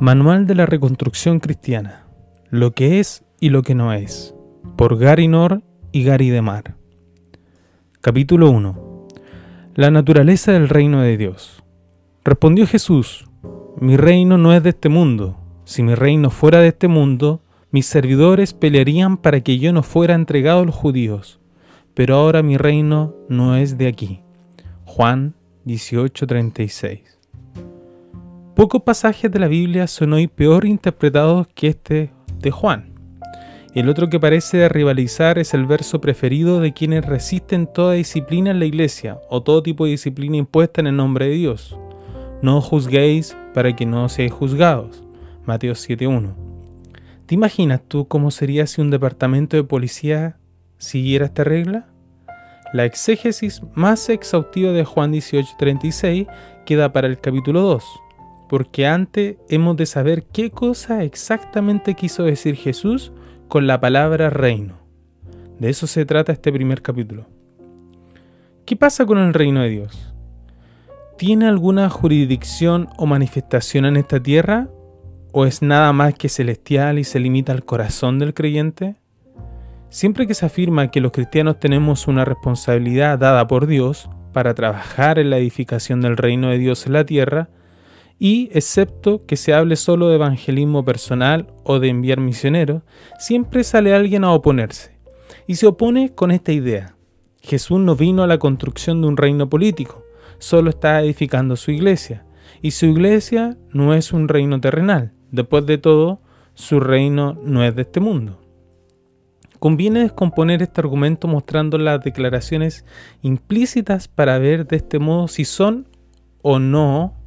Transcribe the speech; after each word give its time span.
Manual 0.00 0.46
de 0.46 0.54
la 0.54 0.64
Reconstrucción 0.64 1.40
Cristiana. 1.40 2.06
Lo 2.50 2.70
que 2.70 3.00
es 3.00 3.24
y 3.40 3.48
lo 3.48 3.62
que 3.62 3.74
no 3.74 3.92
es. 3.92 4.32
Por 4.76 4.96
Gary 4.96 5.26
Nor 5.26 5.62
y 5.90 6.04
Gary 6.04 6.30
de 6.30 6.40
Mar. 6.40 6.76
Capítulo 8.00 8.48
1. 8.48 9.08
La 9.74 9.90
naturaleza 9.90 10.52
del 10.52 10.68
reino 10.68 11.02
de 11.02 11.16
Dios. 11.16 11.64
Respondió 12.24 12.68
Jesús, 12.68 13.28
mi 13.80 13.96
reino 13.96 14.38
no 14.38 14.54
es 14.54 14.62
de 14.62 14.70
este 14.70 14.88
mundo. 14.88 15.36
Si 15.64 15.82
mi 15.82 15.96
reino 15.96 16.30
fuera 16.30 16.60
de 16.60 16.68
este 16.68 16.86
mundo, 16.86 17.40
mis 17.72 17.86
servidores 17.86 18.54
pelearían 18.54 19.16
para 19.16 19.40
que 19.40 19.58
yo 19.58 19.72
no 19.72 19.82
fuera 19.82 20.14
entregado 20.14 20.60
a 20.60 20.64
los 20.64 20.76
judíos. 20.76 21.40
Pero 21.94 22.14
ahora 22.14 22.44
mi 22.44 22.56
reino 22.56 23.16
no 23.28 23.56
es 23.56 23.76
de 23.78 23.88
aquí. 23.88 24.20
Juan 24.84 25.34
18:36 25.64 27.17
Pocos 28.58 28.82
pasajes 28.82 29.30
de 29.30 29.38
la 29.38 29.46
Biblia 29.46 29.86
son 29.86 30.14
hoy 30.14 30.26
peor 30.26 30.64
interpretados 30.64 31.46
que 31.54 31.68
este 31.68 32.10
de 32.40 32.50
Juan. 32.50 32.92
El 33.72 33.88
otro 33.88 34.10
que 34.10 34.18
parece 34.18 34.68
rivalizar 34.68 35.38
es 35.38 35.54
el 35.54 35.64
verso 35.64 36.00
preferido 36.00 36.58
de 36.58 36.72
quienes 36.72 37.06
resisten 37.06 37.72
toda 37.72 37.92
disciplina 37.92 38.50
en 38.50 38.58
la 38.58 38.64
iglesia 38.64 39.20
o 39.30 39.44
todo 39.44 39.62
tipo 39.62 39.84
de 39.84 39.92
disciplina 39.92 40.38
impuesta 40.38 40.80
en 40.80 40.88
el 40.88 40.96
nombre 40.96 41.28
de 41.28 41.34
Dios. 41.34 41.78
No 42.42 42.60
juzguéis 42.60 43.36
para 43.54 43.76
que 43.76 43.86
no 43.86 44.08
seáis 44.08 44.32
juzgados. 44.32 45.04
Mateo 45.46 45.74
7.1. 45.74 46.34
¿Te 47.26 47.36
imaginas 47.36 47.80
tú 47.86 48.08
cómo 48.08 48.32
sería 48.32 48.66
si 48.66 48.80
un 48.80 48.90
departamento 48.90 49.56
de 49.56 49.62
policía 49.62 50.36
siguiera 50.78 51.26
esta 51.26 51.44
regla? 51.44 51.86
La 52.72 52.86
exégesis 52.86 53.62
más 53.74 54.08
exhaustiva 54.08 54.72
de 54.72 54.84
Juan 54.84 55.12
18.36 55.12 56.26
queda 56.66 56.92
para 56.92 57.06
el 57.06 57.20
capítulo 57.20 57.60
2 57.60 57.84
porque 58.48 58.86
antes 58.86 59.36
hemos 59.48 59.76
de 59.76 59.86
saber 59.86 60.24
qué 60.24 60.50
cosa 60.50 61.04
exactamente 61.04 61.94
quiso 61.94 62.24
decir 62.24 62.56
Jesús 62.56 63.12
con 63.48 63.66
la 63.66 63.80
palabra 63.80 64.30
reino. 64.30 64.78
De 65.58 65.70
eso 65.70 65.86
se 65.86 66.06
trata 66.06 66.32
este 66.32 66.52
primer 66.52 66.82
capítulo. 66.82 67.26
¿Qué 68.64 68.76
pasa 68.76 69.06
con 69.06 69.18
el 69.18 69.34
reino 69.34 69.62
de 69.62 69.70
Dios? 69.70 70.14
¿Tiene 71.16 71.46
alguna 71.46 71.88
jurisdicción 71.90 72.88
o 72.96 73.06
manifestación 73.06 73.84
en 73.86 73.96
esta 73.96 74.22
tierra? 74.22 74.68
¿O 75.32 75.46
es 75.46 75.62
nada 75.62 75.92
más 75.92 76.14
que 76.14 76.28
celestial 76.28 76.98
y 76.98 77.04
se 77.04 77.18
limita 77.18 77.52
al 77.52 77.64
corazón 77.64 78.18
del 78.18 78.34
creyente? 78.34 78.96
Siempre 79.90 80.26
que 80.26 80.34
se 80.34 80.46
afirma 80.46 80.90
que 80.90 81.00
los 81.00 81.12
cristianos 81.12 81.58
tenemos 81.58 82.08
una 82.08 82.24
responsabilidad 82.24 83.18
dada 83.18 83.46
por 83.46 83.66
Dios 83.66 84.08
para 84.32 84.54
trabajar 84.54 85.18
en 85.18 85.30
la 85.30 85.38
edificación 85.38 86.00
del 86.00 86.16
reino 86.16 86.50
de 86.50 86.58
Dios 86.58 86.86
en 86.86 86.92
la 86.92 87.04
tierra, 87.04 87.48
y, 88.18 88.50
excepto 88.52 89.24
que 89.26 89.36
se 89.36 89.54
hable 89.54 89.76
solo 89.76 90.08
de 90.08 90.16
evangelismo 90.16 90.84
personal 90.84 91.52
o 91.62 91.78
de 91.78 91.88
enviar 91.88 92.20
misioneros, 92.20 92.82
siempre 93.18 93.62
sale 93.62 93.94
alguien 93.94 94.24
a 94.24 94.32
oponerse. 94.32 94.98
Y 95.46 95.54
se 95.54 95.66
opone 95.66 96.14
con 96.14 96.30
esta 96.30 96.52
idea. 96.52 96.96
Jesús 97.40 97.78
no 97.78 97.94
vino 97.94 98.22
a 98.22 98.26
la 98.26 98.38
construcción 98.38 99.00
de 99.00 99.08
un 99.08 99.16
reino 99.16 99.48
político, 99.48 100.04
solo 100.38 100.70
está 100.70 101.00
edificando 101.00 101.56
su 101.56 101.70
iglesia. 101.70 102.24
Y 102.60 102.72
su 102.72 102.86
iglesia 102.86 103.56
no 103.72 103.94
es 103.94 104.12
un 104.12 104.26
reino 104.26 104.60
terrenal. 104.60 105.12
Después 105.30 105.64
de 105.66 105.78
todo, 105.78 106.20
su 106.54 106.80
reino 106.80 107.38
no 107.44 107.62
es 107.62 107.74
de 107.76 107.82
este 107.82 108.00
mundo. 108.00 108.40
Conviene 109.60 110.00
descomponer 110.00 110.62
este 110.62 110.80
argumento 110.80 111.28
mostrando 111.28 111.78
las 111.78 112.02
declaraciones 112.02 112.84
implícitas 113.22 114.08
para 114.08 114.38
ver 114.38 114.66
de 114.66 114.76
este 114.76 114.98
modo 114.98 115.28
si 115.28 115.44
son 115.44 115.88
o 116.42 116.58
no 116.58 117.17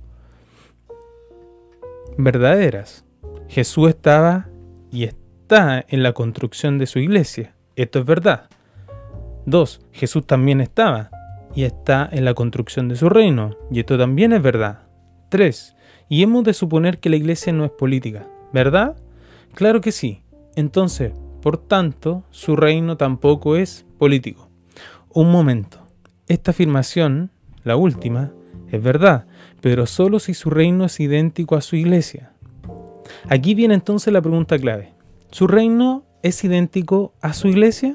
verdaderas. 2.17 3.05
Jesús 3.47 3.89
estaba 3.89 4.49
y 4.91 5.03
está 5.03 5.83
en 5.87 6.03
la 6.03 6.13
construcción 6.13 6.77
de 6.77 6.87
su 6.87 6.99
iglesia. 6.99 7.55
Esto 7.75 7.99
es 7.99 8.05
verdad. 8.05 8.49
2. 9.45 9.81
Jesús 9.91 10.25
también 10.25 10.61
estaba 10.61 11.09
y 11.55 11.63
está 11.63 12.07
en 12.11 12.25
la 12.25 12.33
construcción 12.33 12.87
de 12.87 12.95
su 12.95 13.09
reino. 13.09 13.57
Y 13.71 13.79
esto 13.79 13.97
también 13.97 14.33
es 14.33 14.41
verdad. 14.41 14.83
3. 15.29 15.75
Y 16.09 16.23
hemos 16.23 16.43
de 16.43 16.53
suponer 16.53 16.99
que 16.99 17.09
la 17.09 17.15
iglesia 17.15 17.53
no 17.53 17.65
es 17.65 17.71
política. 17.71 18.27
¿Verdad? 18.53 18.95
Claro 19.53 19.81
que 19.81 19.91
sí. 19.91 20.23
Entonces, 20.55 21.13
por 21.41 21.57
tanto, 21.57 22.23
su 22.31 22.55
reino 22.55 22.97
tampoco 22.97 23.55
es 23.55 23.85
político. 23.97 24.49
Un 25.09 25.31
momento. 25.31 25.79
Esta 26.27 26.51
afirmación, 26.51 27.31
la 27.63 27.75
última, 27.75 28.31
es 28.71 28.81
verdad, 28.81 29.25
pero 29.59 29.85
solo 29.85 30.19
si 30.19 30.33
su 30.33 30.49
reino 30.49 30.85
es 30.85 30.99
idéntico 30.99 31.55
a 31.55 31.61
su 31.61 31.75
iglesia. 31.75 32.31
Aquí 33.29 33.53
viene 33.53 33.73
entonces 33.73 34.11
la 34.13 34.21
pregunta 34.21 34.57
clave. 34.57 34.93
¿Su 35.29 35.47
reino 35.47 36.03
es 36.23 36.43
idéntico 36.43 37.13
a 37.21 37.33
su 37.33 37.49
iglesia? 37.49 37.93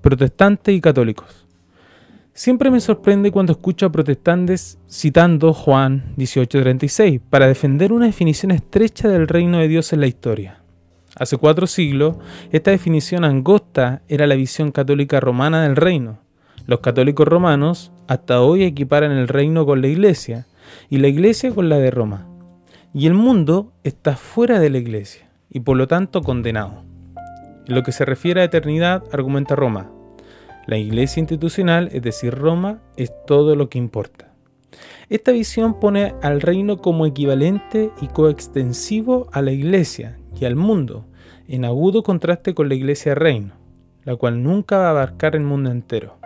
Protestantes 0.00 0.74
y 0.74 0.80
católicos. 0.80 1.46
Siempre 2.32 2.70
me 2.70 2.80
sorprende 2.80 3.30
cuando 3.30 3.52
escucho 3.52 3.86
a 3.86 3.92
protestantes 3.92 4.78
citando 4.88 5.52
Juan 5.52 6.14
18:36 6.16 7.20
para 7.30 7.46
defender 7.46 7.92
una 7.92 8.06
definición 8.06 8.50
estrecha 8.50 9.08
del 9.08 9.28
reino 9.28 9.58
de 9.58 9.68
Dios 9.68 9.92
en 9.92 10.00
la 10.00 10.06
historia. 10.06 10.60
Hace 11.16 11.36
cuatro 11.36 11.68
siglos, 11.68 12.16
esta 12.50 12.72
definición 12.72 13.24
angosta 13.24 14.02
era 14.08 14.26
la 14.26 14.34
visión 14.34 14.72
católica 14.72 15.20
romana 15.20 15.62
del 15.62 15.76
reino, 15.76 16.18
los 16.66 16.80
católicos 16.80 17.26
romanos 17.28 17.92
hasta 18.06 18.40
hoy 18.42 18.64
equiparan 18.64 19.12
el 19.12 19.28
reino 19.28 19.64
con 19.66 19.80
la 19.80 19.88
iglesia 19.88 20.46
y 20.90 20.98
la 20.98 21.08
iglesia 21.08 21.54
con 21.54 21.68
la 21.68 21.78
de 21.78 21.90
Roma. 21.90 22.26
Y 22.92 23.06
el 23.06 23.14
mundo 23.14 23.72
está 23.82 24.16
fuera 24.16 24.60
de 24.60 24.70
la 24.70 24.78
iglesia 24.78 25.28
y 25.50 25.60
por 25.60 25.76
lo 25.76 25.88
tanto 25.88 26.22
condenado. 26.22 26.84
En 27.66 27.74
lo 27.74 27.82
que 27.82 27.92
se 27.92 28.04
refiere 28.04 28.40
a 28.40 28.44
eternidad, 28.44 29.04
argumenta 29.12 29.56
Roma. 29.56 29.90
La 30.66 30.76
iglesia 30.76 31.20
institucional, 31.20 31.88
es 31.92 32.02
decir, 32.02 32.34
Roma, 32.34 32.80
es 32.96 33.12
todo 33.26 33.56
lo 33.56 33.68
que 33.68 33.78
importa. 33.78 34.32
Esta 35.08 35.32
visión 35.32 35.78
pone 35.78 36.14
al 36.22 36.40
reino 36.40 36.78
como 36.78 37.06
equivalente 37.06 37.90
y 38.00 38.08
coextensivo 38.08 39.28
a 39.32 39.42
la 39.42 39.52
iglesia 39.52 40.18
y 40.38 40.44
al 40.44 40.56
mundo, 40.56 41.06
en 41.46 41.64
agudo 41.64 42.02
contraste 42.02 42.54
con 42.54 42.68
la 42.68 42.74
iglesia 42.74 43.14
reino, 43.14 43.54
la 44.04 44.16
cual 44.16 44.42
nunca 44.42 44.78
va 44.78 44.86
a 44.86 44.90
abarcar 44.90 45.36
el 45.36 45.42
mundo 45.42 45.70
entero. 45.70 46.23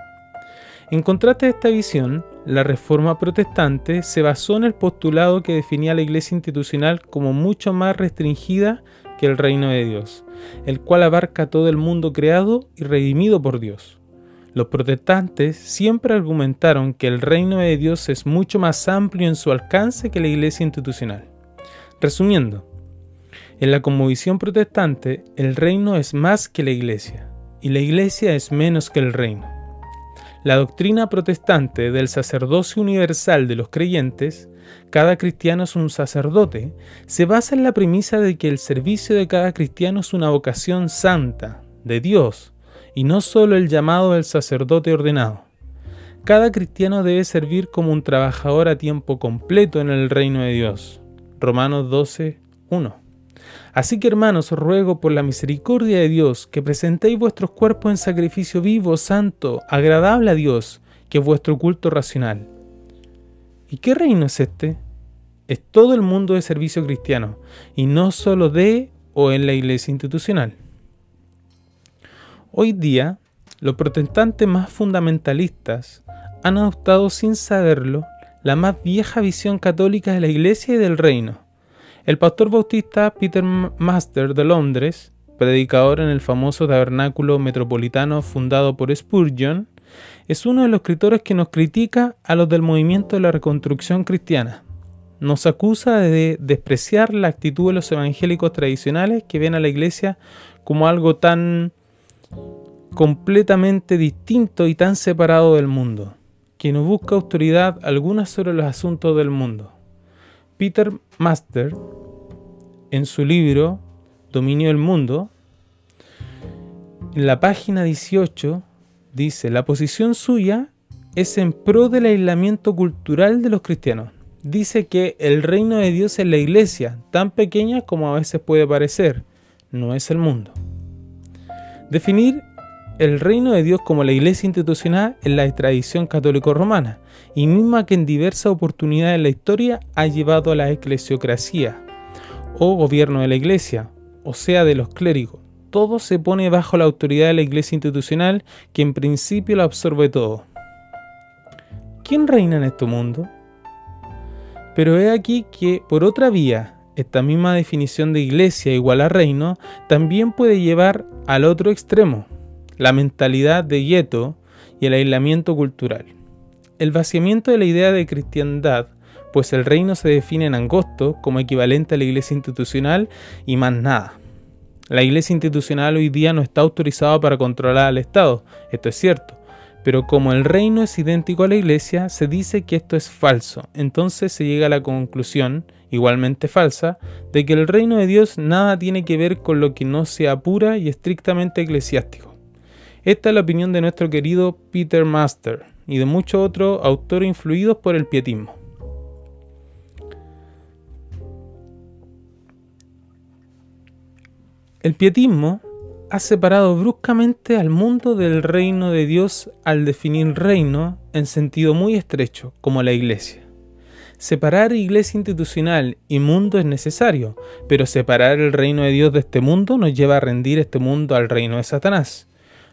En 0.90 1.02
contraste 1.02 1.44
a 1.44 1.50
esta 1.50 1.68
visión, 1.68 2.24
la 2.46 2.62
reforma 2.62 3.18
protestante 3.18 4.02
se 4.02 4.22
basó 4.22 4.56
en 4.56 4.64
el 4.64 4.72
postulado 4.72 5.42
que 5.42 5.52
definía 5.52 5.94
la 5.94 6.00
iglesia 6.00 6.34
institucional 6.34 7.02
como 7.02 7.34
mucho 7.34 7.74
más 7.74 7.94
restringida 7.94 8.82
que 9.18 9.26
el 9.26 9.36
reino 9.36 9.68
de 9.68 9.84
Dios, 9.84 10.24
el 10.64 10.80
cual 10.80 11.02
abarca 11.02 11.50
todo 11.50 11.68
el 11.68 11.76
mundo 11.76 12.14
creado 12.14 12.70
y 12.74 12.84
redimido 12.84 13.42
por 13.42 13.60
Dios. 13.60 13.98
Los 14.54 14.68
protestantes 14.68 15.56
siempre 15.56 16.14
argumentaron 16.14 16.94
que 16.94 17.06
el 17.06 17.20
reino 17.20 17.58
de 17.58 17.76
Dios 17.76 18.08
es 18.08 18.24
mucho 18.24 18.58
más 18.58 18.88
amplio 18.88 19.28
en 19.28 19.36
su 19.36 19.52
alcance 19.52 20.10
que 20.10 20.20
la 20.20 20.28
iglesia 20.28 20.64
institucional. 20.64 21.28
Resumiendo, 22.00 22.66
en 23.60 23.72
la 23.72 23.82
conmovisión 23.82 24.38
protestante, 24.38 25.22
el 25.36 25.54
reino 25.54 25.96
es 25.96 26.14
más 26.14 26.48
que 26.48 26.62
la 26.62 26.70
iglesia, 26.70 27.28
y 27.60 27.68
la 27.68 27.80
iglesia 27.80 28.34
es 28.34 28.52
menos 28.52 28.88
que 28.88 29.00
el 29.00 29.12
reino. 29.12 29.57
La 30.48 30.56
doctrina 30.56 31.10
protestante 31.10 31.90
del 31.90 32.08
sacerdocio 32.08 32.80
universal 32.80 33.48
de 33.48 33.54
los 33.54 33.68
creyentes, 33.68 34.48
cada 34.88 35.18
cristiano 35.18 35.64
es 35.64 35.76
un 35.76 35.90
sacerdote, 35.90 36.72
se 37.04 37.26
basa 37.26 37.54
en 37.54 37.62
la 37.62 37.72
premisa 37.72 38.18
de 38.18 38.38
que 38.38 38.48
el 38.48 38.56
servicio 38.56 39.14
de 39.14 39.28
cada 39.28 39.52
cristiano 39.52 40.00
es 40.00 40.14
una 40.14 40.30
vocación 40.30 40.88
santa, 40.88 41.60
de 41.84 42.00
Dios, 42.00 42.54
y 42.94 43.04
no 43.04 43.20
solo 43.20 43.56
el 43.56 43.68
llamado 43.68 44.14
del 44.14 44.24
sacerdote 44.24 44.90
ordenado. 44.90 45.44
Cada 46.24 46.50
cristiano 46.50 47.02
debe 47.02 47.24
servir 47.24 47.68
como 47.68 47.92
un 47.92 48.02
trabajador 48.02 48.70
a 48.70 48.78
tiempo 48.78 49.18
completo 49.18 49.82
en 49.82 49.90
el 49.90 50.08
reino 50.08 50.40
de 50.40 50.54
Dios. 50.54 51.02
Romanos 51.40 51.90
12, 51.90 52.38
1. 52.70 53.07
Así 53.72 54.00
que 54.00 54.08
hermanos, 54.08 54.52
os 54.52 54.58
ruego 54.58 55.00
por 55.00 55.12
la 55.12 55.22
misericordia 55.22 55.98
de 55.98 56.08
Dios 56.08 56.46
que 56.46 56.62
presentéis 56.62 57.18
vuestros 57.18 57.50
cuerpos 57.50 57.90
en 57.90 57.96
sacrificio 57.96 58.60
vivo, 58.60 58.96
santo, 58.96 59.62
agradable 59.68 60.30
a 60.30 60.34
Dios, 60.34 60.80
que 61.08 61.18
es 61.18 61.24
vuestro 61.24 61.58
culto 61.58 61.90
racional. 61.90 62.46
¿Y 63.70 63.78
qué 63.78 63.94
reino 63.94 64.26
es 64.26 64.40
este? 64.40 64.76
Es 65.46 65.60
todo 65.62 65.94
el 65.94 66.02
mundo 66.02 66.34
de 66.34 66.42
servicio 66.42 66.84
cristiano, 66.84 67.36
y 67.76 67.86
no 67.86 68.10
solo 68.10 68.48
de 68.48 68.90
o 69.14 69.32
en 69.32 69.46
la 69.46 69.52
iglesia 69.52 69.92
institucional. 69.92 70.54
Hoy 72.52 72.72
día, 72.72 73.18
los 73.60 73.74
protestantes 73.74 74.48
más 74.48 74.70
fundamentalistas 74.70 76.02
han 76.42 76.58
adoptado 76.58 77.10
sin 77.10 77.36
saberlo 77.36 78.04
la 78.42 78.56
más 78.56 78.82
vieja 78.82 79.20
visión 79.20 79.58
católica 79.58 80.12
de 80.12 80.20
la 80.20 80.28
iglesia 80.28 80.74
y 80.74 80.78
del 80.78 80.96
reino 80.96 81.47
el 82.08 82.16
pastor 82.16 82.48
bautista 82.48 83.12
Peter 83.12 83.44
Master 83.44 84.32
de 84.32 84.42
Londres, 84.42 85.12
predicador 85.36 86.00
en 86.00 86.08
el 86.08 86.22
famoso 86.22 86.66
tabernáculo 86.66 87.38
metropolitano 87.38 88.22
fundado 88.22 88.78
por 88.78 88.96
Spurgeon, 88.96 89.68
es 90.26 90.46
uno 90.46 90.62
de 90.62 90.68
los 90.68 90.78
escritores 90.78 91.20
que 91.20 91.34
nos 91.34 91.50
critica 91.50 92.16
a 92.24 92.34
los 92.34 92.48
del 92.48 92.62
movimiento 92.62 93.16
de 93.16 93.20
la 93.20 93.30
reconstrucción 93.30 94.04
cristiana. 94.04 94.62
nos 95.20 95.44
acusa 95.44 95.98
de 95.98 96.38
despreciar 96.40 97.12
la 97.12 97.28
actitud 97.28 97.66
de 97.68 97.74
los 97.74 97.92
evangélicos 97.92 98.54
tradicionales 98.54 99.24
que 99.28 99.38
ven 99.38 99.54
a 99.54 99.60
la 99.60 99.68
iglesia 99.68 100.16
como 100.64 100.88
algo 100.88 101.16
tan 101.16 101.72
completamente 102.94 103.98
distinto 103.98 104.66
y 104.66 104.74
tan 104.74 104.96
separado 104.96 105.56
del 105.56 105.66
mundo, 105.66 106.14
que 106.56 106.72
no 106.72 106.84
busca 106.84 107.16
autoridad 107.16 107.78
alguna 107.82 108.24
sobre 108.24 108.54
los 108.54 108.64
asuntos 108.64 109.14
del 109.14 109.28
mundo. 109.28 109.74
Peter 110.58 110.90
Master, 111.18 111.72
en 112.90 113.06
su 113.06 113.24
libro 113.24 113.78
Dominio 114.32 114.68
del 114.68 114.76
Mundo, 114.76 115.30
en 117.14 117.26
la 117.26 117.38
página 117.38 117.84
18 117.84 118.62
dice, 119.14 119.50
la 119.50 119.64
posición 119.64 120.16
suya 120.16 120.72
es 121.14 121.38
en 121.38 121.52
pro 121.52 121.88
del 121.88 122.06
aislamiento 122.06 122.74
cultural 122.74 123.40
de 123.40 123.50
los 123.50 123.62
cristianos. 123.62 124.10
Dice 124.42 124.88
que 124.88 125.16
el 125.20 125.44
reino 125.44 125.76
de 125.76 125.92
Dios 125.92 126.18
es 126.18 126.26
la 126.26 126.36
iglesia, 126.36 126.98
tan 127.12 127.30
pequeña 127.30 127.82
como 127.82 128.08
a 128.08 128.18
veces 128.18 128.40
puede 128.40 128.66
parecer, 128.66 129.22
no 129.70 129.94
es 129.94 130.10
el 130.10 130.18
mundo. 130.18 130.52
Definir 131.88 132.42
el 132.98 133.20
reino 133.20 133.52
de 133.52 133.62
Dios 133.62 133.80
como 133.84 134.02
la 134.02 134.10
iglesia 134.10 134.46
institucional 134.48 135.16
es 135.22 135.30
la 135.30 135.54
tradición 135.54 136.08
católico-romana, 136.08 136.98
y 137.34 137.46
misma 137.46 137.86
que 137.86 137.94
en 137.94 138.06
diversas 138.06 138.46
oportunidades 138.46 139.16
en 139.16 139.22
la 139.22 139.28
historia 139.28 139.80
ha 139.94 140.06
llevado 140.06 140.50
a 140.50 140.56
la 140.56 140.70
eclesiocracia, 140.70 141.80
o 142.58 142.74
gobierno 142.74 143.20
de 143.20 143.28
la 143.28 143.36
iglesia, 143.36 143.88
o 144.24 144.34
sea, 144.34 144.64
de 144.64 144.74
los 144.74 144.88
clérigos. 144.88 145.40
Todo 145.70 146.00
se 146.00 146.18
pone 146.18 146.50
bajo 146.50 146.76
la 146.76 146.84
autoridad 146.84 147.28
de 147.28 147.34
la 147.34 147.42
iglesia 147.42 147.76
institucional, 147.76 148.42
que 148.72 148.82
en 148.82 148.94
principio 148.94 149.54
lo 149.54 149.62
absorbe 149.62 150.08
todo. 150.08 150.44
¿Quién 152.02 152.26
reina 152.26 152.56
en 152.56 152.64
este 152.64 152.86
mundo? 152.86 153.28
Pero 154.74 154.98
he 154.98 155.10
aquí 155.10 155.44
que, 155.56 155.82
por 155.88 156.02
otra 156.02 156.30
vía, 156.30 156.74
esta 156.96 157.22
misma 157.22 157.54
definición 157.54 158.12
de 158.12 158.20
iglesia 158.20 158.74
igual 158.74 159.02
a 159.02 159.08
reino 159.08 159.56
también 159.88 160.32
puede 160.32 160.60
llevar 160.60 161.04
al 161.28 161.44
otro 161.44 161.70
extremo, 161.70 162.26
la 162.78 162.92
mentalidad 162.92 163.64
de 163.64 163.84
gueto 163.84 164.36
y 164.80 164.86
el 164.86 164.94
aislamiento 164.94 165.54
cultural. 165.54 166.06
El 166.78 166.92
vaciamiento 166.92 167.50
de 167.50 167.58
la 167.58 167.64
idea 167.64 167.92
de 167.92 168.06
cristiandad, 168.06 168.88
pues 169.32 169.52
el 169.52 169.64
reino 169.64 169.94
se 169.94 170.08
define 170.08 170.46
en 170.46 170.54
angosto 170.54 171.16
como 171.20 171.40
equivalente 171.40 171.96
a 171.96 171.98
la 171.98 172.04
iglesia 172.04 172.34
institucional 172.34 173.08
y 173.44 173.56
más 173.56 173.72
nada. 173.72 174.14
La 174.88 175.02
iglesia 175.02 175.34
institucional 175.34 175.96
hoy 175.96 176.08
día 176.08 176.32
no 176.32 176.40
está 176.40 176.62
autorizada 176.62 177.20
para 177.20 177.36
controlar 177.36 177.88
al 177.88 177.98
Estado, 177.98 178.42
esto 178.72 178.88
es 178.88 178.96
cierto, 178.96 179.36
pero 179.84 180.06
como 180.06 180.32
el 180.32 180.44
reino 180.44 180.82
es 180.82 180.98
idéntico 180.98 181.44
a 181.44 181.48
la 181.48 181.56
iglesia, 181.56 182.08
se 182.08 182.26
dice 182.26 182.62
que 182.62 182.76
esto 182.76 182.96
es 182.96 183.10
falso. 183.10 183.68
Entonces 183.74 184.32
se 184.32 184.44
llega 184.44 184.66
a 184.66 184.70
la 184.70 184.82
conclusión, 184.82 185.64
igualmente 185.90 186.48
falsa, 186.48 186.98
de 187.32 187.44
que 187.44 187.52
el 187.52 187.68
reino 187.68 187.96
de 187.96 188.06
Dios 188.06 188.38
nada 188.38 188.78
tiene 188.78 189.04
que 189.04 189.16
ver 189.16 189.38
con 189.38 189.60
lo 189.60 189.74
que 189.74 189.84
no 189.84 190.04
sea 190.04 190.40
pura 190.40 190.78
y 190.78 190.88
estrictamente 190.88 191.60
eclesiástico. 191.62 192.27
Esta 193.04 193.28
es 193.28 193.34
la 193.34 193.40
opinión 193.40 193.72
de 193.72 193.80
nuestro 193.80 194.10
querido 194.10 194.56
Peter 194.70 195.04
Master 195.04 195.66
y 195.86 195.98
de 195.98 196.04
muchos 196.04 196.40
otros 196.46 196.80
autores 196.82 197.28
influidos 197.28 197.78
por 197.78 197.94
el 197.94 198.06
pietismo. 198.06 198.54
El 204.80 204.94
pietismo 204.94 205.60
ha 206.10 206.20
separado 206.20 206.76
bruscamente 206.76 207.56
al 207.56 207.68
mundo 207.68 208.14
del 208.14 208.42
reino 208.42 208.90
de 208.90 209.06
Dios 209.06 209.50
al 209.64 209.84
definir 209.84 210.34
reino 210.34 210.98
en 211.12 211.26
sentido 211.26 211.74
muy 211.74 211.94
estrecho, 211.94 212.54
como 212.60 212.82
la 212.82 212.92
iglesia. 212.92 213.42
Separar 214.18 214.72
iglesia 214.72 215.18
institucional 215.18 215.98
y 216.08 216.18
mundo 216.18 216.58
es 216.58 216.64
necesario, 216.64 217.36
pero 217.68 217.86
separar 217.86 218.40
el 218.40 218.52
reino 218.52 218.82
de 218.82 218.90
Dios 218.90 219.12
de 219.12 219.20
este 219.20 219.40
mundo 219.40 219.78
nos 219.78 219.94
lleva 219.94 220.16
a 220.16 220.20
rendir 220.20 220.58
este 220.58 220.78
mundo 220.78 221.14
al 221.14 221.28
reino 221.28 221.56
de 221.56 221.64
Satanás. 221.64 222.27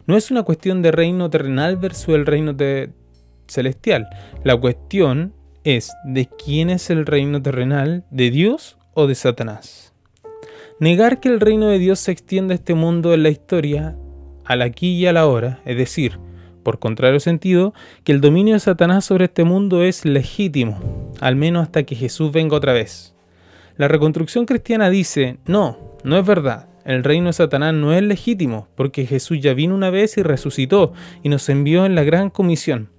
No 0.06 0.16
es 0.16 0.30
una 0.30 0.44
cuestión 0.44 0.82
de 0.82 0.92
reino 0.92 1.28
terrenal 1.30 1.76
versus 1.76 2.14
el 2.14 2.26
reino 2.26 2.54
celestial. 3.48 4.08
La 4.44 4.56
cuestión 4.56 5.34
es 5.64 5.92
de 6.04 6.28
quién 6.28 6.70
es 6.70 6.90
el 6.90 7.06
reino 7.06 7.42
terrenal, 7.42 8.04
de 8.10 8.30
Dios 8.30 8.78
o 8.94 9.08
de 9.08 9.16
Satanás. 9.16 9.92
Negar 10.78 11.18
que 11.18 11.28
el 11.28 11.40
reino 11.40 11.66
de 11.66 11.80
Dios 11.80 11.98
se 11.98 12.12
extiende 12.12 12.54
a 12.54 12.56
este 12.56 12.74
mundo 12.74 13.14
en 13.14 13.24
la 13.24 13.30
historia, 13.30 13.96
al 14.44 14.62
aquí 14.62 14.92
y 14.92 15.06
a 15.06 15.12
la 15.12 15.26
hora, 15.26 15.60
es 15.64 15.76
decir, 15.76 16.20
por 16.62 16.78
contrario 16.78 17.18
sentido, 17.18 17.74
que 18.04 18.12
el 18.12 18.20
dominio 18.20 18.54
de 18.54 18.60
Satanás 18.60 19.04
sobre 19.04 19.24
este 19.24 19.42
mundo 19.42 19.82
es 19.82 20.04
legítimo, 20.04 21.12
al 21.20 21.34
menos 21.34 21.64
hasta 21.64 21.82
que 21.82 21.96
Jesús 21.96 22.30
venga 22.30 22.56
otra 22.56 22.72
vez. 22.72 23.16
La 23.76 23.88
reconstrucción 23.88 24.46
cristiana 24.46 24.88
dice, 24.88 25.38
no, 25.46 25.96
no 26.04 26.16
es 26.16 26.24
verdad, 26.24 26.68
el 26.86 27.02
reino 27.02 27.26
de 27.26 27.32
Satanás 27.32 27.74
no 27.74 27.92
es 27.92 28.02
legítimo, 28.02 28.68
porque 28.76 29.06
Jesús 29.06 29.40
ya 29.40 29.54
vino 29.54 29.74
una 29.74 29.90
vez 29.90 30.16
y 30.18 30.22
resucitó 30.22 30.92
y 31.22 31.28
nos 31.28 31.48
envió 31.48 31.84
en 31.84 31.96
la 31.96 32.04
gran 32.04 32.30
comisión. 32.30 32.90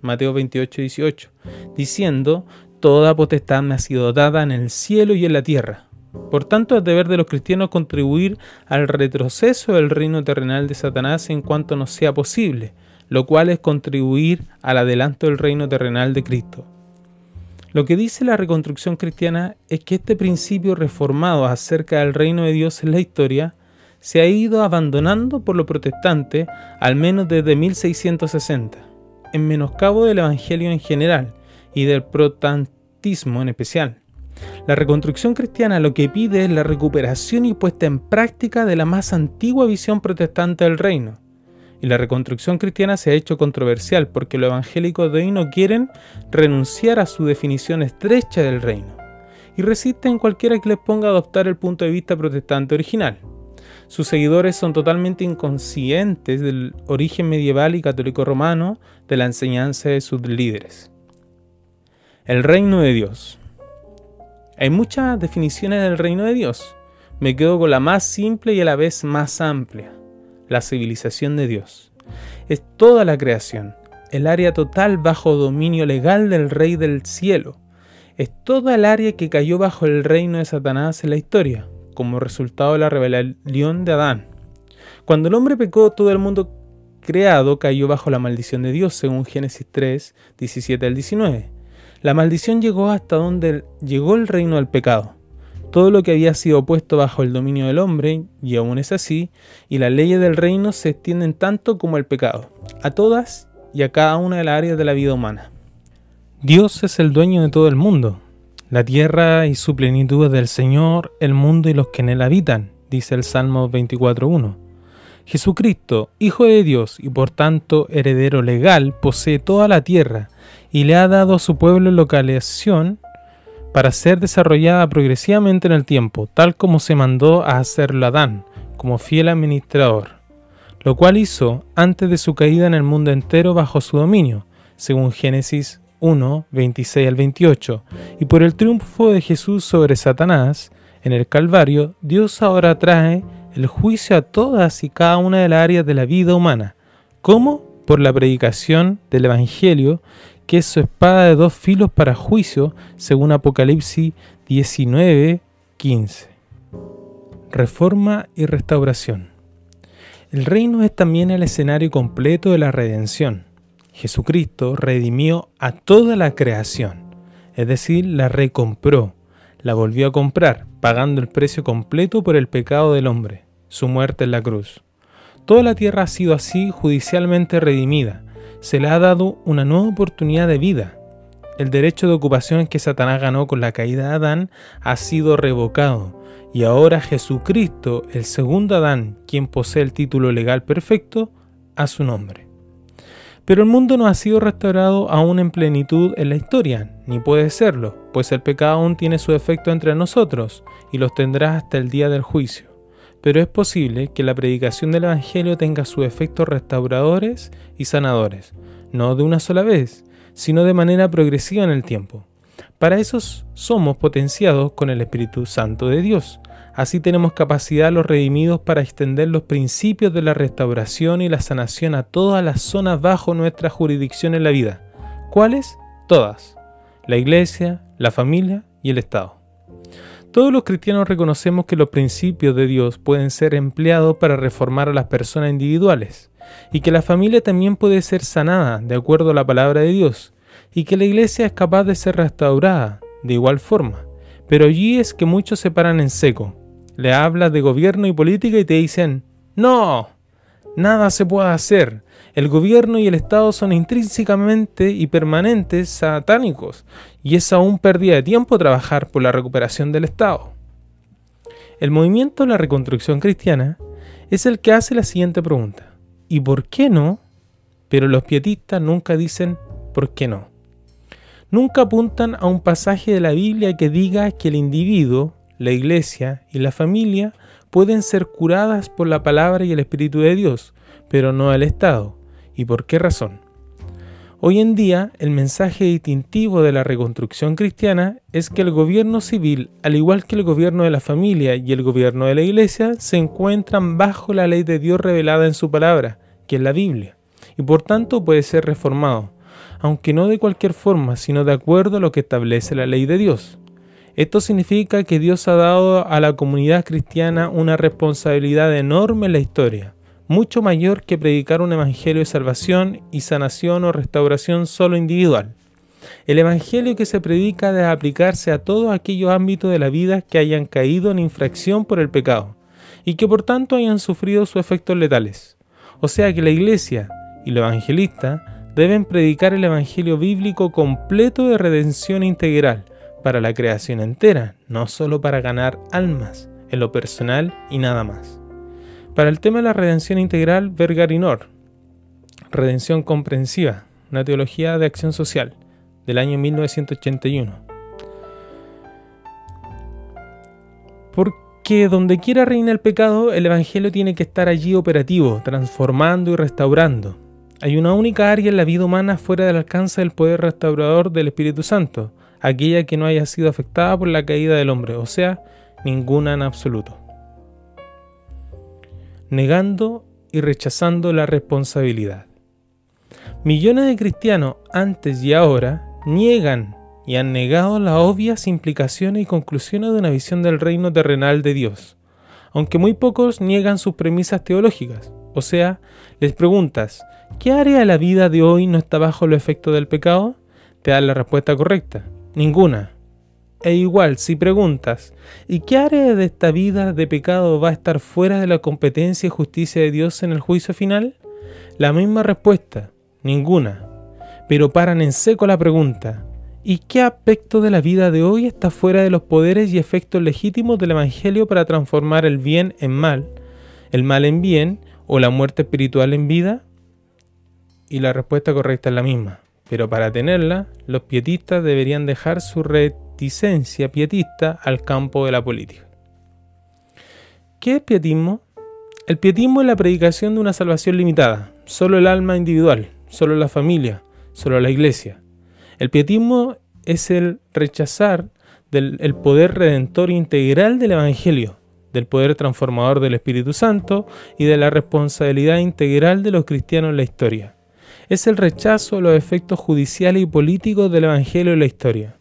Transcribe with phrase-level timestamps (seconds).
[0.00, 1.30] Mateo 28, 18,
[1.76, 2.46] diciendo,
[2.78, 5.88] Toda potestad me ha sido dada en el cielo y en la tierra.
[6.30, 11.28] Por tanto, es deber de los cristianos contribuir al retroceso del reino terrenal de Satanás
[11.30, 12.74] en cuanto nos sea posible,
[13.08, 16.66] lo cual es contribuir al adelanto del reino terrenal de Cristo.
[17.72, 22.52] Lo que dice la reconstrucción cristiana es que este principio reformado acerca del reino de
[22.52, 23.54] Dios en la historia
[23.98, 26.46] se ha ido abandonando por los protestantes
[26.80, 28.78] al menos desde 1660,
[29.32, 31.32] en menoscabo del Evangelio en general
[31.72, 34.02] y del protestantismo en especial.
[34.66, 38.84] La reconstrucción cristiana lo que pide es la recuperación y puesta en práctica de la
[38.84, 41.18] más antigua visión protestante del reino.
[41.82, 45.90] Y la reconstrucción cristiana se ha hecho controversial porque los evangélicos de hoy no quieren
[46.30, 48.96] renunciar a su definición estrecha del reino
[49.56, 53.18] y resisten cualquiera que les ponga a adoptar el punto de vista protestante original.
[53.88, 58.78] Sus seguidores son totalmente inconscientes del origen medieval y católico romano
[59.08, 60.90] de la enseñanza de sus líderes.
[62.24, 63.38] El reino de Dios.
[64.56, 66.74] Hay muchas definiciones del reino de Dios.
[67.20, 69.92] Me quedo con la más simple y a la vez más amplia,
[70.48, 71.92] la civilización de Dios.
[72.48, 73.74] Es toda la creación,
[74.10, 77.58] el área total bajo dominio legal del Rey del cielo.
[78.16, 82.20] Es toda el área que cayó bajo el reino de Satanás en la historia, como
[82.20, 84.28] resultado de la rebelión de Adán.
[85.04, 86.50] Cuando el hombre pecó, todo el mundo
[87.00, 91.50] creado cayó bajo la maldición de Dios, según Génesis 3, 17 al 19.
[92.02, 95.16] La maldición llegó hasta donde llegó el reino del pecado.
[95.72, 99.30] Todo lo que había sido puesto bajo el dominio del hombre, y aún es así,
[99.70, 102.50] y las leyes del reino se extienden tanto como el pecado,
[102.82, 105.50] a todas y a cada una de las áreas de la vida humana.
[106.42, 108.20] Dios es el dueño de todo el mundo.
[108.68, 112.20] La tierra y su plenitud es del Señor, el mundo y los que en él
[112.20, 114.56] habitan, dice el Salmo 24.1.
[115.24, 120.28] Jesucristo, Hijo de Dios y por tanto heredero legal, posee toda la tierra
[120.70, 122.98] y le ha dado a su pueblo localización
[123.72, 128.44] para ser desarrollada progresivamente en el tiempo, tal como se mandó a hacerlo Adán,
[128.76, 130.10] como fiel administrador,
[130.80, 135.12] lo cual hizo antes de su caída en el mundo entero bajo su dominio, según
[135.12, 137.84] Génesis 1, 26 al 28,
[138.20, 140.72] y por el triunfo de Jesús sobre Satanás
[141.04, 143.24] en el Calvario, Dios ahora trae
[143.54, 146.74] el juicio a todas y cada una de las áreas de la vida humana.
[147.20, 147.62] ¿Cómo?
[147.86, 150.02] Por la predicación del Evangelio,
[150.46, 154.12] que es su espada de dos filos para juicio, según Apocalipsis
[154.48, 155.40] 19,
[155.76, 156.28] 15.
[157.50, 159.30] Reforma y restauración.
[160.30, 163.44] El reino es también el escenario completo de la redención.
[163.92, 167.14] Jesucristo redimió a toda la creación,
[167.54, 169.14] es decir, la recompró,
[169.60, 174.24] la volvió a comprar, pagando el precio completo por el pecado del hombre, su muerte
[174.24, 174.82] en la cruz.
[175.44, 178.22] Toda la tierra ha sido así judicialmente redimida,
[178.62, 180.96] se le ha dado una nueva oportunidad de vida.
[181.58, 184.50] El derecho de ocupación que Satanás ganó con la caída de Adán
[184.80, 186.22] ha sido revocado,
[186.54, 191.32] y ahora Jesucristo, el segundo Adán, quien posee el título legal perfecto,
[191.74, 192.46] a su nombre.
[193.44, 197.50] Pero el mundo no ha sido restaurado aún en plenitud en la historia, ni puede
[197.50, 201.90] serlo, pues el pecado aún tiene su efecto entre nosotros y los tendrá hasta el
[201.90, 202.71] día del juicio.
[203.22, 208.54] Pero es posible que la predicación del Evangelio tenga sus efectos restauradores y sanadores,
[208.92, 212.26] no de una sola vez, sino de manera progresiva en el tiempo.
[212.78, 213.18] Para eso
[213.54, 216.40] somos potenciados con el Espíritu Santo de Dios,
[216.74, 221.94] Así tenemos capacidad los redimidos para extender los principios de la restauración y la sanación
[221.94, 224.80] a todas las zonas bajo nuestra jurisdicción en la vida.
[225.30, 225.76] ¿Cuáles?
[226.08, 226.56] Todas.
[227.06, 229.41] La iglesia, la familia y el Estado.
[230.32, 234.94] Todos los cristianos reconocemos que los principios de Dios pueden ser empleados para reformar a
[234.94, 236.30] las personas individuales
[236.72, 240.32] y que la familia también puede ser sanada de acuerdo a la palabra de Dios
[240.72, 244.06] y que la iglesia es capaz de ser restaurada de igual forma.
[244.48, 246.56] Pero allí es que muchos se paran en seco
[246.96, 249.24] le hablas de gobierno y política y te dicen,
[249.56, 250.08] no,
[250.76, 252.04] nada se puede hacer.
[252.34, 256.84] El gobierno y el Estado son intrínsecamente y permanentes satánicos
[257.22, 260.52] y es aún pérdida de tiempo trabajar por la recuperación del Estado.
[261.78, 263.76] El movimiento de la reconstrucción cristiana
[264.30, 265.94] es el que hace la siguiente pregunta.
[266.28, 267.20] ¿Y por qué no?
[267.88, 269.58] Pero los pietistas nunca dicen
[269.92, 270.48] por qué no.
[271.50, 276.42] Nunca apuntan a un pasaje de la Biblia que diga que el individuo la iglesia
[276.50, 277.34] y la familia
[277.70, 280.74] pueden ser curadas por la palabra y el Espíritu de Dios,
[281.08, 282.21] pero no el Estado.
[282.54, 283.40] ¿Y por qué razón?
[284.44, 289.70] Hoy en día, el mensaje distintivo de la reconstrucción cristiana es que el gobierno civil,
[289.84, 293.18] al igual que el gobierno de la familia y el gobierno de la iglesia, se
[293.18, 296.18] encuentran bajo la ley de Dios revelada en su palabra,
[296.48, 297.16] que es la Biblia,
[297.56, 299.30] y por tanto puede ser reformado,
[299.78, 303.18] aunque no de cualquier forma, sino de acuerdo a lo que establece la ley de
[303.18, 303.58] Dios.
[304.16, 309.38] Esto significa que Dios ha dado a la comunidad cristiana una responsabilidad enorme en la
[309.38, 309.94] historia,
[310.32, 315.54] mucho mayor que predicar un evangelio de salvación y sanación o restauración solo individual.
[316.26, 320.38] El evangelio que se predica debe aplicarse a todos aquellos ámbitos de la vida que
[320.38, 322.56] hayan caído en infracción por el pecado
[323.04, 325.58] y que por tanto hayan sufrido sus efectos letales.
[326.00, 327.08] O sea que la iglesia
[327.44, 328.40] y los evangelistas
[328.74, 332.86] deben predicar el evangelio bíblico completo de redención integral
[333.22, 338.41] para la creación entera, no solo para ganar almas en lo personal y nada más.
[339.14, 341.48] Para el tema de la redención integral, ver Garinor,
[342.50, 345.54] Redención Comprensiva, una teología de acción social,
[346.06, 347.52] del año 1981.
[351.12, 356.36] Porque donde quiera reina el pecado, el Evangelio tiene que estar allí operativo, transformando y
[356.36, 357.18] restaurando.
[357.60, 361.28] Hay una única área en la vida humana fuera del alcance del poder restaurador del
[361.28, 365.42] Espíritu Santo, aquella que no haya sido afectada por la caída del hombre, o sea,
[365.84, 367.01] ninguna en absoluto.
[369.32, 372.26] Negando y rechazando la responsabilidad.
[373.44, 379.92] Millones de cristianos antes y ahora niegan y han negado las obvias implicaciones y conclusiones
[379.92, 381.96] de una visión del reino terrenal de Dios,
[382.52, 385.10] aunque muy pocos niegan sus premisas teológicas.
[385.32, 385.80] O sea,
[386.20, 387.02] les preguntas,
[387.38, 390.34] ¿qué área de la vida de hoy no está bajo los efectos del pecado?
[390.82, 392.04] Te dan la respuesta correcta.
[392.34, 392.91] Ninguna.
[393.64, 395.14] E igual, si preguntas,
[395.46, 399.28] ¿y qué área de esta vida de pecado va a estar fuera de la competencia
[399.28, 401.14] y justicia de Dios en el juicio final?
[401.78, 402.90] La misma respuesta,
[403.22, 403.86] ninguna.
[404.48, 406.24] Pero paran en seco la pregunta,
[406.64, 410.20] ¿y qué aspecto de la vida de hoy está fuera de los poderes y efectos
[410.20, 413.28] legítimos del Evangelio para transformar el bien en mal,
[413.92, 416.64] el mal en bien o la muerte espiritual en vida?
[417.88, 419.38] Y la respuesta correcta es la misma.
[419.70, 422.62] Pero para tenerla, los pietistas deberían dejar su
[423.12, 425.86] reticencia pietista al campo de la política.
[427.60, 428.40] ¿Qué es pietismo?
[429.06, 433.48] El pietismo es la predicación de una salvación limitada, solo el alma individual, solo la
[433.48, 434.02] familia,
[434.32, 435.22] solo la iglesia.
[435.78, 438.30] El pietismo es el rechazar
[438.70, 441.58] del el poder redentor integral del Evangelio,
[441.92, 444.06] del poder transformador del Espíritu Santo
[444.38, 447.56] y de la responsabilidad integral de los cristianos en la historia.
[448.08, 452.16] Es el rechazo a los efectos judiciales y políticos del Evangelio en la historia.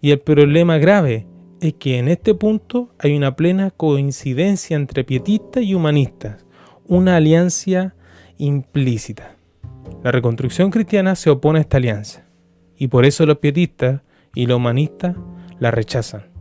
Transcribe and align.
Y 0.00 0.10
el 0.10 0.20
problema 0.20 0.78
grave 0.78 1.26
es 1.60 1.74
que 1.74 1.98
en 1.98 2.08
este 2.08 2.34
punto 2.34 2.90
hay 2.98 3.16
una 3.16 3.36
plena 3.36 3.70
coincidencia 3.70 4.76
entre 4.76 5.04
pietistas 5.04 5.62
y 5.62 5.74
humanistas, 5.74 6.44
una 6.86 7.16
alianza 7.16 7.94
implícita. 8.38 9.36
La 10.02 10.12
reconstrucción 10.12 10.70
cristiana 10.70 11.16
se 11.16 11.30
opone 11.30 11.58
a 11.58 11.62
esta 11.62 11.78
alianza, 11.78 12.26
y 12.76 12.88
por 12.88 13.04
eso 13.04 13.24
los 13.26 13.38
pietistas 13.38 14.02
y 14.34 14.46
los 14.46 14.58
humanistas 14.58 15.16
la 15.58 15.70
rechazan. 15.70 16.35